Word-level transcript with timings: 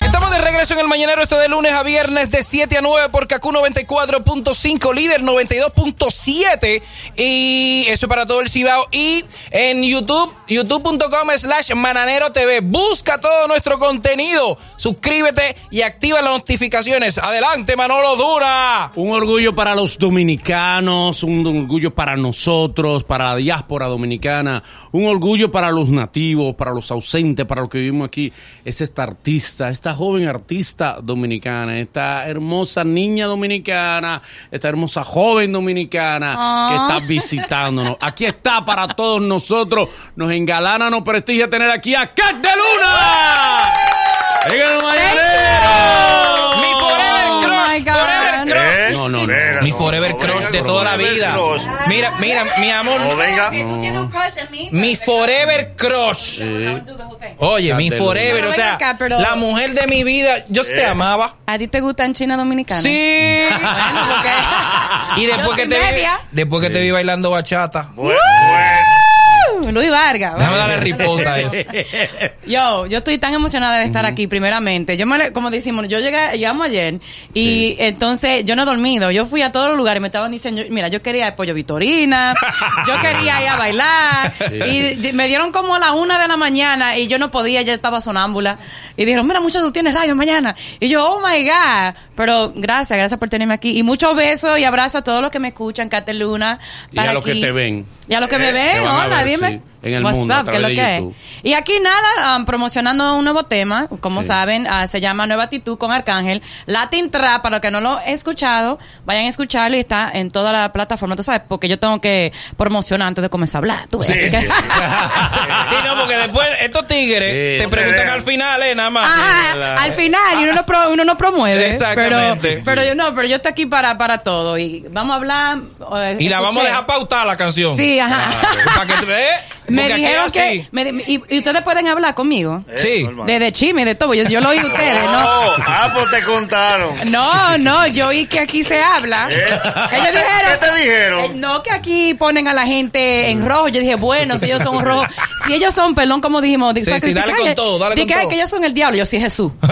Estamos 0.00 0.30
de 0.30 0.40
regreso 0.40 0.74
en 0.74 0.80
el 0.80 0.86
Mañanero, 0.88 1.22
esto 1.22 1.38
de 1.38 1.48
lunes 1.48 1.72
a 1.72 1.82
viernes 1.82 2.30
de 2.30 2.44
7 2.44 2.78
a 2.78 2.80
9 2.80 3.08
por 3.10 3.26
KQ 3.26 3.42
94.5, 3.42 4.94
líder 4.94 5.22
92.7 5.22 6.82
y 7.16 7.84
eso 7.88 8.06
para 8.06 8.24
todo 8.24 8.40
el 8.40 8.48
Cibao 8.48 8.86
y 8.92 9.24
en 9.50 9.82
YouTube, 9.82 10.32
youtube.com 10.46 11.28
slash 11.36 11.72
mananero 11.74 12.30
TV. 12.30 12.60
Busca 12.60 13.20
todo 13.20 13.48
nuestro 13.48 13.80
contenido, 13.80 14.56
suscríbete 14.76 15.56
y 15.70 15.82
activa 15.82 16.22
las 16.22 16.32
notificaciones. 16.32 17.18
Adelante 17.18 17.76
Manolo 17.76 18.16
Dura. 18.16 18.92
Un 18.94 19.12
orgullo 19.12 19.54
para 19.56 19.74
los 19.74 19.98
dominicanos, 19.98 21.24
un 21.24 21.44
orgullo 21.44 21.92
para 21.92 22.16
nosotros, 22.16 23.02
para 23.02 23.24
la 23.24 23.36
diáspora 23.36 23.86
dominicana, 23.86 24.62
un 24.92 25.06
orgullo 25.06 25.50
para 25.50 25.70
los 25.70 25.88
nativos, 25.88 26.54
para 26.54 26.72
los 26.72 26.90
ausentes, 26.92 27.44
para 27.46 27.62
los 27.62 27.70
que 27.70 27.78
vivimos 27.78 28.06
aquí. 28.06 28.32
Es 28.64 28.80
esta 28.80 29.02
artista, 29.02 29.70
esta 29.70 29.87
joven 29.94 30.28
artista 30.28 30.98
dominicana, 31.02 31.78
esta 31.78 32.28
hermosa 32.28 32.84
niña 32.84 33.26
dominicana, 33.26 34.22
esta 34.50 34.68
hermosa 34.68 35.04
joven 35.04 35.52
dominicana 35.52 36.68
que 36.68 36.74
está 36.76 37.06
visitándonos. 37.06 37.96
Aquí 38.00 38.24
está 38.24 38.64
para 38.64 38.88
todos 38.88 39.20
nosotros. 39.20 39.88
Nos 40.16 40.32
engalana, 40.32 40.90
nos 40.90 41.02
prestigia 41.02 41.48
tener 41.50 41.70
aquí 41.70 41.94
a 41.94 42.06
Cat 42.06 42.36
de 42.36 42.48
Luna. 42.56 43.72
En 44.46 44.60
el 44.60 45.97
Mi 49.68 49.72
Forever 49.72 50.12
no 50.12 50.18
Crush 50.18 50.44
de 50.50 50.62
toda 50.62 50.82
la 50.82 50.96
vida. 50.96 51.36
Mira, 51.88 52.12
mira, 52.20 52.44
mi 52.58 52.70
amor. 52.70 53.02
No 53.02 53.16
venga. 53.16 53.50
¿Tú 53.50 53.80
tienes 53.80 54.00
un 54.00 54.08
crush 54.08 54.38
en? 54.38 54.80
Mi 54.80 54.96
Forever 54.96 55.74
Crush. 55.76 56.40
Oye, 57.36 57.74
mi 57.74 57.90
Forever, 57.90 58.46
o 58.46 58.54
sea, 58.54 58.78
la 59.10 59.34
mujer 59.36 59.74
de 59.74 59.86
mi 59.86 60.04
vida, 60.04 60.46
yo 60.48 60.64
te 60.64 60.86
amaba. 60.86 61.34
¿A 61.44 61.58
ti 61.58 61.68
te 61.68 61.82
gustan 61.82 62.14
China 62.14 62.38
Dominicana? 62.38 62.80
Sí. 62.80 63.48
Y 65.16 65.26
después 65.26 65.56
que 65.56 65.66
te 65.66 65.78
vi, 65.78 66.02
después 66.30 66.62
que 66.62 66.70
te 66.70 66.80
vi 66.80 66.90
bailando 66.90 67.30
bachata. 67.30 67.88
Bueno, 67.94 68.20
Luis 69.72 69.90
Vargas. 69.90 70.36
Déjame 70.38 70.56
darle 70.56 70.76
riposta 70.78 71.34
a 71.34 71.40
eso. 71.40 71.54
Yo, 72.46 72.86
yo 72.86 72.98
estoy 72.98 73.18
tan 73.18 73.34
emocionada 73.34 73.78
de 73.78 73.84
estar 73.84 74.06
aquí, 74.06 74.26
primeramente. 74.26 74.96
Yo 74.96 75.06
me, 75.06 75.32
como 75.32 75.50
decimos, 75.50 75.86
yo 75.88 75.98
llegué, 75.98 76.30
llegamos 76.38 76.66
ayer 76.66 76.98
y 77.34 77.76
entonces 77.78 78.44
yo 78.44 78.56
no 78.56 78.62
he 78.62 78.64
dormido. 78.64 79.10
Yo 79.10 79.26
fui 79.26 79.42
a 79.42 79.52
todos 79.52 79.68
los 79.68 79.76
lugares 79.76 80.00
y 80.00 80.02
me 80.02 80.08
estaban 80.08 80.30
diciendo, 80.32 80.62
mira, 80.70 80.88
yo 80.88 81.02
quería 81.02 81.26
el 81.28 81.34
pollo 81.34 81.52
Vitorina, 81.52 82.34
yo 82.86 82.94
quería 83.00 83.42
ir 83.42 83.48
a 83.48 83.56
bailar 83.56 84.32
y 84.66 85.12
me 85.12 85.26
dieron 85.28 85.52
como 85.52 85.74
a 85.74 85.78
la 85.78 85.92
una 85.92 86.18
de 86.20 86.26
la 86.28 86.36
mañana 86.38 86.96
y 86.96 87.06
yo 87.06 87.18
no 87.18 87.30
podía, 87.30 87.60
ya 87.62 87.74
estaba 87.74 88.00
sonámbula. 88.00 88.58
Y 88.96 89.04
dijeron, 89.04 89.26
mira, 89.26 89.40
muchos 89.40 89.62
tú 89.62 89.70
tienes 89.70 89.92
radio 89.94 90.14
mañana. 90.14 90.56
Y 90.80 90.88
yo, 90.88 91.06
oh 91.06 91.20
my 91.20 91.44
God. 91.44 91.94
Pero 92.16 92.52
gracias, 92.56 92.96
gracias 92.98 93.20
por 93.20 93.28
tenerme 93.28 93.54
aquí. 93.54 93.78
Y 93.78 93.82
muchos 93.82 94.16
besos 94.16 94.58
y 94.58 94.64
abrazos 94.64 94.96
a 95.00 95.04
todos 95.04 95.20
los 95.22 95.30
que 95.30 95.38
me 95.38 95.48
escuchan, 95.48 95.88
Cateluna. 95.88 96.58
Y 96.90 96.98
a 96.98 97.12
los 97.12 97.22
que 97.24 97.34
te 97.36 97.52
ven. 97.52 97.86
Y 98.08 98.14
a 98.14 98.20
los 98.20 98.28
que 98.28 98.38
me 98.38 98.48
Eh, 98.48 98.52
ven, 98.52 98.82
hola, 98.86 99.22
ver, 99.22 99.26
dime. 99.26 99.52
sí, 99.52 99.57
right. 99.58 99.77
En 99.82 99.94
el 99.94 100.04
What's 100.04 100.16
mundo, 100.18 100.34
a 100.34 100.40
up, 100.40 100.50
¿Qué 100.50 100.56
es 100.56 100.60
través 100.60 100.76
lo 100.76 100.82
de 100.82 100.88
que 100.88 100.98
es? 101.08 101.44
Y 101.44 101.54
aquí 101.54 101.74
nada, 101.80 102.36
um, 102.36 102.44
promocionando 102.44 103.14
un 103.16 103.24
nuevo 103.24 103.44
tema, 103.44 103.88
como 104.00 104.22
Sí. 104.22 104.28
saben, 104.28 104.66
ah, 104.68 104.86
se 104.86 105.00
llama 105.00 105.26
Nueva 105.26 105.44
Actitud 105.44 105.78
con 105.78 105.92
Arcángel. 105.92 106.42
Latin 106.66 107.10
Trap, 107.10 107.42
para 107.42 107.56
los 107.56 107.60
que 107.60 107.70
no 107.70 107.80
lo 107.80 108.00
he 108.00 108.12
escuchado, 108.12 108.78
vayan 109.04 109.26
a 109.26 109.28
escucharlo 109.28 109.76
y 109.76 109.80
está 109.80 110.10
en 110.12 110.30
toda 110.30 110.52
la 110.52 110.72
plataforma, 110.72 111.14
tú 111.16 111.22
sabes, 111.22 111.42
porque 111.48 111.68
yo 111.68 111.78
tengo 111.78 112.00
que 112.00 112.32
promocionar 112.56 113.08
antes 113.08 113.22
de 113.22 113.28
comenzar 113.28 113.56
a 113.56 113.60
hablar. 113.60 113.86
¿tú 113.88 113.98
ves? 113.98 114.08
Sí, 114.08 114.12
Así 114.12 114.20
que- 114.22 114.30
sí, 114.30 114.46
sí. 114.46 114.48
Sí, 115.68 115.74
no, 115.86 115.96
porque 116.00 116.16
después 116.16 116.48
estos 116.62 116.86
tigres 116.86 117.58
Sí. 117.58 117.64
te 117.64 117.68
preguntan 117.68 118.08
al 118.08 118.20
final, 118.22 118.62
eh, 118.62 118.74
nada 118.74 118.90
más. 118.90 119.10
Ajá, 119.10 119.76
al 119.82 119.92
final 119.92 120.40
y 120.40 120.44
uno 120.44 120.54
no, 120.54 120.66
pro- 120.66 120.90
uno 120.90 121.04
no 121.04 121.16
promueve 121.16 121.68
Exactamente. 121.68 122.48
pero, 122.48 122.64
pero 122.64 122.84
yo 122.84 122.94
no 122.94 123.14
pero 123.14 123.28
yo 123.28 123.36
estoy 123.36 123.50
aquí 123.52 123.66
para 123.66 123.96
para 123.98 124.18
todo 124.18 124.56
y 124.58 124.84
vamos 124.90 125.12
a 125.14 125.16
hablar 125.16 125.58
eh, 125.96 126.16
Y 126.18 126.28
la 126.28 126.40
vamos 126.40 126.62
a 126.62 126.66
dejar 126.66 126.86
pautar 126.86 127.26
la 127.26 127.36
canción. 127.36 127.76
sí 127.76 127.98
ajá 127.98 128.30
Para 128.74 128.86
que 128.86 128.94
¿eh? 129.12 129.30
Me 129.68 129.88
dijeron 129.94 130.30
que 130.32 130.66
me- 130.72 130.82
y, 131.06 131.22
y 131.28 131.38
ustedes 131.38 131.62
pueden 131.62 131.86
hablar 131.88 132.14
conmigo 132.14 132.64
Sí. 132.76 133.04
normal. 133.04 133.26
de, 133.26 133.38
de 133.38 133.52
chisme 133.52 133.84
de 133.84 133.94
todo 133.94 134.14
yo, 134.14 134.24
yo 134.24 134.40
lo 134.40 134.48
oí 134.50 134.58
ustedes 134.58 135.02
no 135.04 135.18
Oh, 135.28 135.54
ah, 135.66 135.90
pues 135.94 136.10
te 136.10 136.22
contaron. 136.22 136.88
No, 137.10 137.58
no, 137.58 137.86
yo 137.86 138.08
oí 138.08 138.26
que 138.26 138.40
aquí 138.40 138.62
se 138.62 138.80
habla. 138.80 139.28
¿Eh? 139.30 139.34
Ellos 139.34 139.60
¿Qué 139.90 140.12
te- 140.12 140.18
dijeron. 140.18 140.50
qué 140.52 140.66
te 140.66 140.76
dijeron? 140.80 141.24
Eh, 141.24 141.30
no, 141.34 141.62
que 141.62 141.70
aquí 141.70 142.14
ponen 142.14 142.48
a 142.48 142.54
la 142.54 142.66
gente 142.66 143.30
en 143.30 143.46
rojo. 143.46 143.68
Yo 143.68 143.80
dije, 143.80 143.94
bueno, 143.96 144.38
si 144.38 144.46
ellos 144.46 144.62
son 144.62 144.80
rojos. 144.80 145.06
Si 145.46 145.54
ellos 145.54 145.72
son, 145.74 145.94
perdón, 145.94 146.20
como 146.20 146.40
dijimos. 146.40 146.74
Sí, 146.74 146.82
sí, 147.00 147.12
dale 147.14 147.34
con 147.34 147.54
todo, 147.54 147.78
dale 147.78 147.96
con 147.96 148.06
que, 148.06 148.14
todo. 148.14 148.28
que 148.28 148.34
ellos 148.36 148.50
son 148.50 148.64
el 148.64 148.74
diablo. 148.74 148.98
Yo 148.98 149.06
sí, 149.06 149.20
Jesús. 149.20 149.52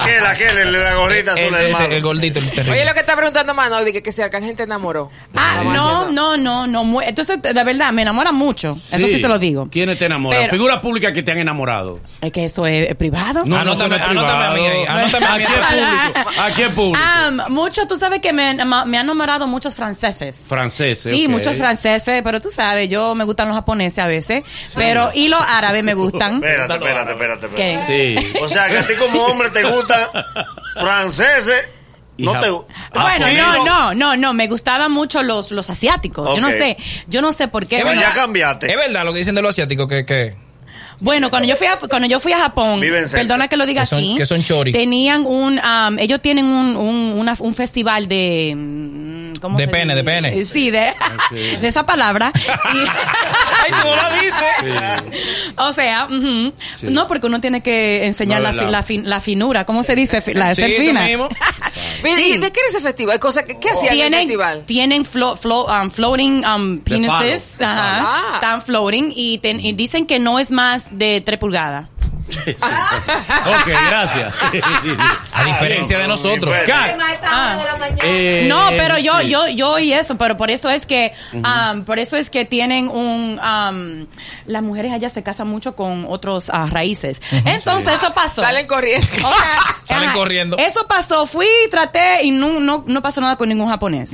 Aquel, 0.00 0.26
aquel, 0.26 0.58
el 0.58 0.72
de 0.72 0.78
la 0.78 0.94
gorrita 0.94 1.32
El, 1.32 1.38
azul, 1.54 1.56
ese, 1.58 1.70
hermano. 1.70 1.94
el 1.94 2.02
gordito, 2.02 2.38
el 2.38 2.50
terrible. 2.52 2.72
Oye, 2.72 2.84
lo 2.84 2.94
que 2.94 3.00
está 3.00 3.16
preguntando 3.16 3.54
Manol, 3.54 3.84
que, 3.92 4.02
que 4.02 4.12
si 4.12 4.22
Arcángel 4.22 4.56
te 4.56 4.62
enamoró. 4.64 5.10
ah, 5.34 5.62
no, 5.64 6.10
no, 6.10 6.36
no, 6.36 6.66
no. 6.66 7.02
Entonces, 7.02 7.40
de 7.42 7.64
verdad, 7.64 7.92
me 7.92 8.02
enamora 8.02 8.32
mucho. 8.32 8.72
Eso 8.92 9.06
sí 9.06 9.20
te 9.20 9.28
lo 9.28 9.38
digo. 9.38 9.68
¿Quiénes 9.70 9.98
te 9.98 10.06
enamoran? 10.06 10.40
Pero- 10.42 10.50
Figuras 10.52 10.80
públicas 10.80 11.12
que 11.12 11.22
te 11.22 11.32
han 11.32 11.38
enamorado. 11.38 12.00
Es 12.20 12.32
que 12.32 12.44
eso 12.44 12.66
es, 12.66 12.94
privado. 12.96 13.42
No, 13.44 13.56
Anótame- 13.56 13.98
no 13.98 14.04
anótame 14.20 14.44
a 14.44 14.50
mí 14.52 14.66
ahí, 14.66 14.84
anótame 14.86 15.26
a 15.26 15.36
mí. 15.38 15.44
Aquí 15.44 15.52
es 15.52 15.58
público. 15.68 16.40
Aquí 16.40 16.62
es 16.62 16.68
público. 16.70 17.04
Ah, 17.16 17.30
mucho, 17.48 17.86
tú 17.86 17.96
sabes 17.98 18.20
que 18.20 18.32
me, 18.32 18.54
me 18.54 18.98
han 18.98 19.04
enamorado 19.04 19.46
muchos 19.46 19.74
franceses. 19.74 20.36
Franceses. 20.48 21.12
Sí, 21.14 21.28
muchos 21.28 21.56
franceses, 21.56 22.22
pero 22.22 22.40
tú 22.40 22.50
sabes, 22.50 22.88
yo 22.88 23.14
me 23.14 23.24
gustan 23.24 23.48
los 23.48 23.56
japoneses 23.56 23.98
a 23.98 24.06
veces, 24.06 24.42
pero 24.74 25.10
y 25.14 25.28
los 25.28 25.40
árabes 25.40 25.82
me 25.84 25.94
gustan. 25.94 26.36
Espérate, 26.36 26.74
espérate, 26.74 27.12
espérate. 27.12 27.46
¿Qué? 27.54 27.72
espérate. 27.74 28.22
Sí. 28.22 28.38
O 28.42 28.48
sea, 28.48 28.68
que 28.68 28.78
a 28.78 28.86
ti 28.86 28.94
como 28.94 29.22
hombre 29.26 29.50
te 29.50 29.62
gustan 29.86 30.24
franceses, 30.74 31.64
no 32.18 32.38
te 32.40 32.46
ah, 32.92 33.02
Bueno, 33.02 33.26
no, 33.36 33.64
no, 33.64 33.94
no, 33.94 34.16
no, 34.16 34.34
me 34.34 34.46
gustaban 34.46 34.92
mucho 34.92 35.22
los, 35.22 35.50
los 35.50 35.68
asiáticos. 35.70 36.34
Yo 36.34 36.40
no 36.40 36.50
sé, 36.50 36.76
yo 37.08 37.22
no 37.22 37.32
sé 37.32 37.48
por 37.48 37.66
qué. 37.66 37.78
Es 37.78 37.84
Bueno, 37.84 38.00
ya 38.00 38.12
cambiaste. 38.12 38.70
Es 38.70 38.76
verdad 38.76 39.04
lo 39.04 39.12
que 39.12 39.18
dicen 39.18 39.34
de 39.34 39.42
los 39.42 39.50
asiáticos, 39.50 39.88
que, 39.88 40.04
que 40.04 40.43
bueno, 41.00 41.30
cuando 41.30 41.48
yo 41.48 41.56
fui 41.56 41.66
a, 41.66 41.76
cuando 41.76 42.08
yo 42.08 42.20
fui 42.20 42.32
a 42.32 42.38
Japón, 42.38 42.80
perdona 43.12 43.48
que 43.48 43.56
lo 43.56 43.66
diga 43.66 43.82
Que 43.82 43.86
son- 43.86 43.98
así, 43.98 44.14
que 44.16 44.26
son 44.26 44.42
chori. 44.42 44.72
tenían 44.72 45.26
un, 45.26 45.58
um, 45.58 45.98
ellos 45.98 46.20
tienen 46.22 46.46
un, 46.46 46.76
un, 46.76 47.14
una- 47.18 47.34
un 47.40 47.54
festival 47.54 48.06
de, 48.08 48.54
mm, 48.56 49.34
¿cómo 49.40 49.56
De 49.58 49.64
se 49.64 49.70
pene, 49.70 49.94
dice? 49.94 49.96
de 49.96 50.04
pene. 50.04 50.44
Sí, 50.46 50.70
de, 50.70 50.92
sí. 51.30 51.56
de 51.60 51.66
esa 51.68 51.84
palabra. 51.86 52.32
Y- 52.36 52.78
¡Ay, 53.64 53.70
tú 53.70 53.88
no 53.88 53.96
la 53.96 54.20
dices! 54.20 55.20
O 55.56 55.72
sea, 55.72 56.06
ujú. 56.06 56.52
no, 56.90 57.06
porque 57.06 57.26
uno 57.26 57.40
tiene 57.40 57.62
que 57.62 58.06
enseñar 58.06 58.40
No, 58.42 58.50
la, 58.50 58.52
la- 58.52 58.62
fi- 58.62 58.70
la, 58.70 58.82
fin- 58.82 59.08
la 59.08 59.20
finura, 59.20 59.64
¿cómo 59.64 59.82
se 59.82 59.94
dice? 59.94 60.22
La 60.34 60.54
Sí, 60.54 60.62
fina. 60.78 61.04
mismo. 61.04 61.28
Sí. 62.04 62.34
¿y 62.34 62.38
¿De 62.38 62.52
qué 62.52 62.60
era 62.60 62.68
ese 62.68 62.80
festival? 62.82 63.18
Cosa, 63.18 63.44
¿Qué, 63.46 63.58
qué 63.58 63.70
hacían 63.70 63.94
en 63.94 64.00
el 64.02 64.10
Tienen, 64.10 64.20
festival? 64.20 64.62
tienen 64.66 65.04
flo- 65.06 65.38
flo- 65.40 65.64
um, 65.82 65.90
floating 65.90 66.44
um, 66.44 66.78
penises, 66.80 67.60
ajá. 67.60 68.00
Ah. 68.02 68.30
están 68.34 68.60
floating 68.62 69.10
y, 69.14 69.38
ten- 69.38 69.58
y 69.60 69.72
dicen 69.72 70.04
que 70.06 70.18
no 70.18 70.38
es 70.38 70.50
más 70.50 70.83
de 70.90 71.20
3 71.20 71.38
pulgadas. 71.38 71.88
Ok, 72.26 73.66
gracias. 73.88 74.34
A 75.32 75.44
diferencia 75.44 75.98
de 75.98 76.08
nosotros. 76.08 76.54
Ah. 77.22 77.58
eh, 78.02 78.46
No, 78.48 78.68
pero 78.70 78.98
yo, 78.98 79.20
sí. 79.20 79.28
yo, 79.28 79.48
yo 79.48 79.70
oí 79.72 79.92
eso, 79.92 80.16
pero 80.16 80.36
por 80.36 80.50
eso 80.50 80.70
es 80.70 80.86
que, 80.86 81.12
um, 81.32 81.84
por 81.84 81.98
eso 81.98 82.16
es 82.16 82.30
que 82.30 82.44
tienen 82.44 82.88
un, 82.88 83.38
um, 83.38 84.06
las 84.46 84.62
mujeres 84.62 84.92
allá 84.92 85.08
se 85.08 85.22
casan 85.22 85.48
mucho 85.48 85.76
con 85.76 86.06
otros 86.08 86.50
ah, 86.50 86.66
raíces. 86.70 87.20
Entonces 87.44 87.94
eso 87.94 88.14
pasó. 88.14 88.42
Salen 88.42 88.66
corriendo. 88.66 89.06
O 89.16 89.34
sea, 89.34 89.58
Salen 89.84 90.12
corriendo. 90.12 90.56
Eso 90.58 90.86
pasó, 90.86 91.26
fui, 91.26 91.48
traté 91.70 92.24
y 92.24 92.30
no, 92.30 92.60
no, 92.60 92.84
no 92.86 93.02
pasó 93.02 93.20
nada 93.20 93.36
con 93.36 93.48
ningún 93.48 93.68
japonés. 93.68 94.10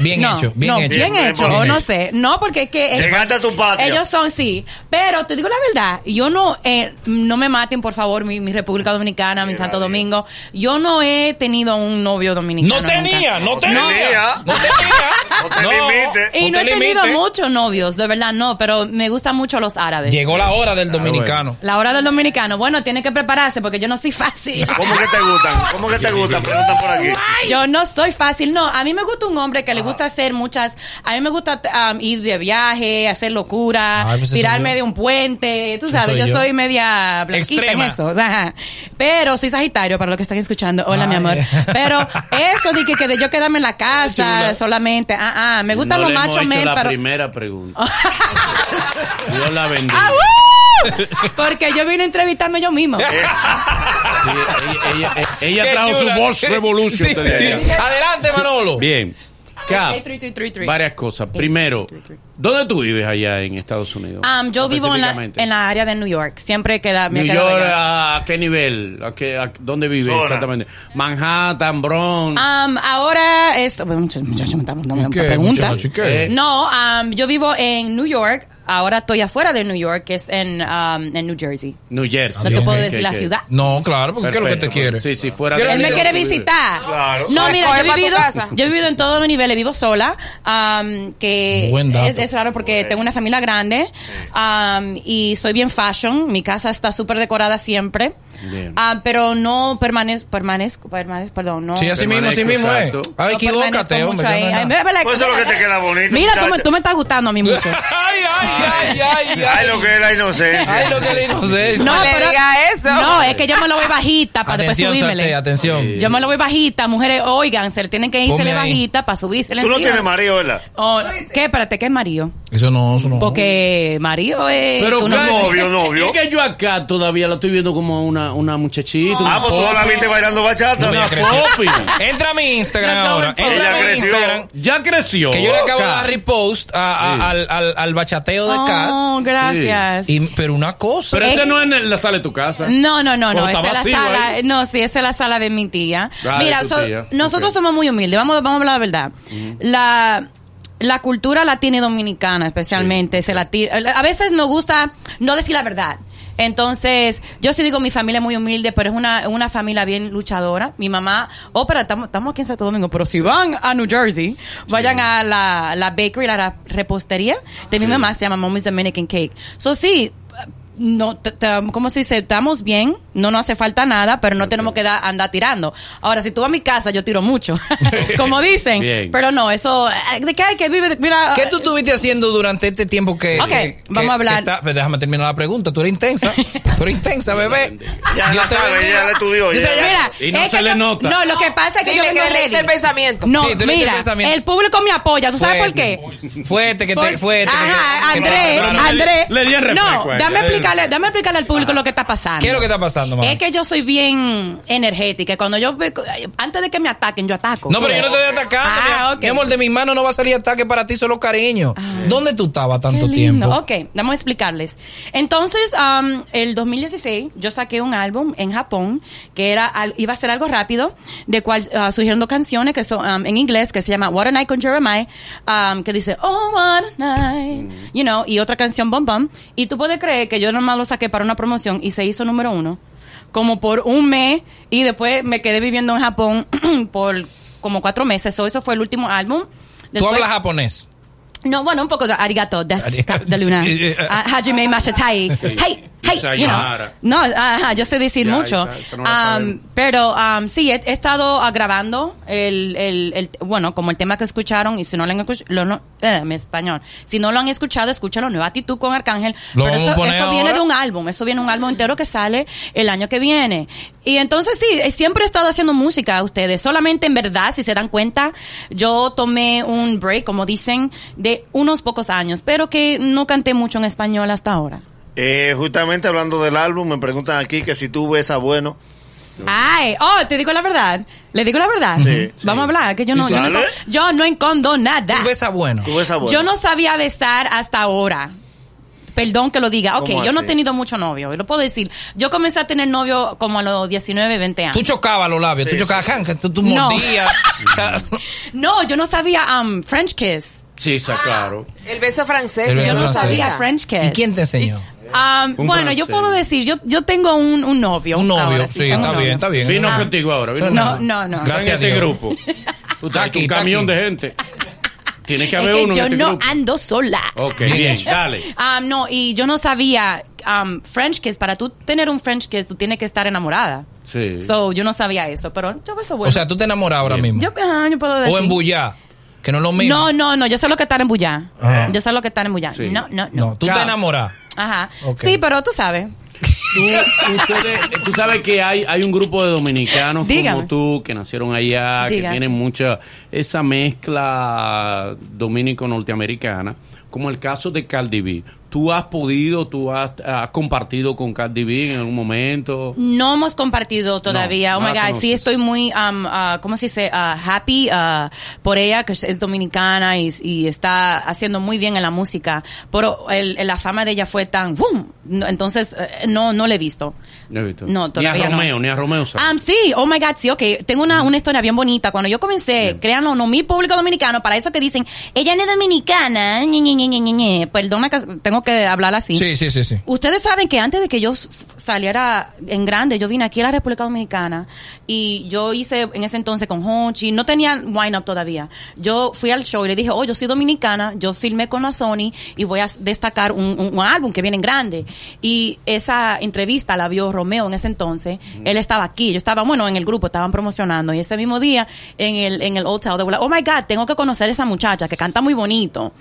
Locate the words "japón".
218.52-219.02, 236.00-236.46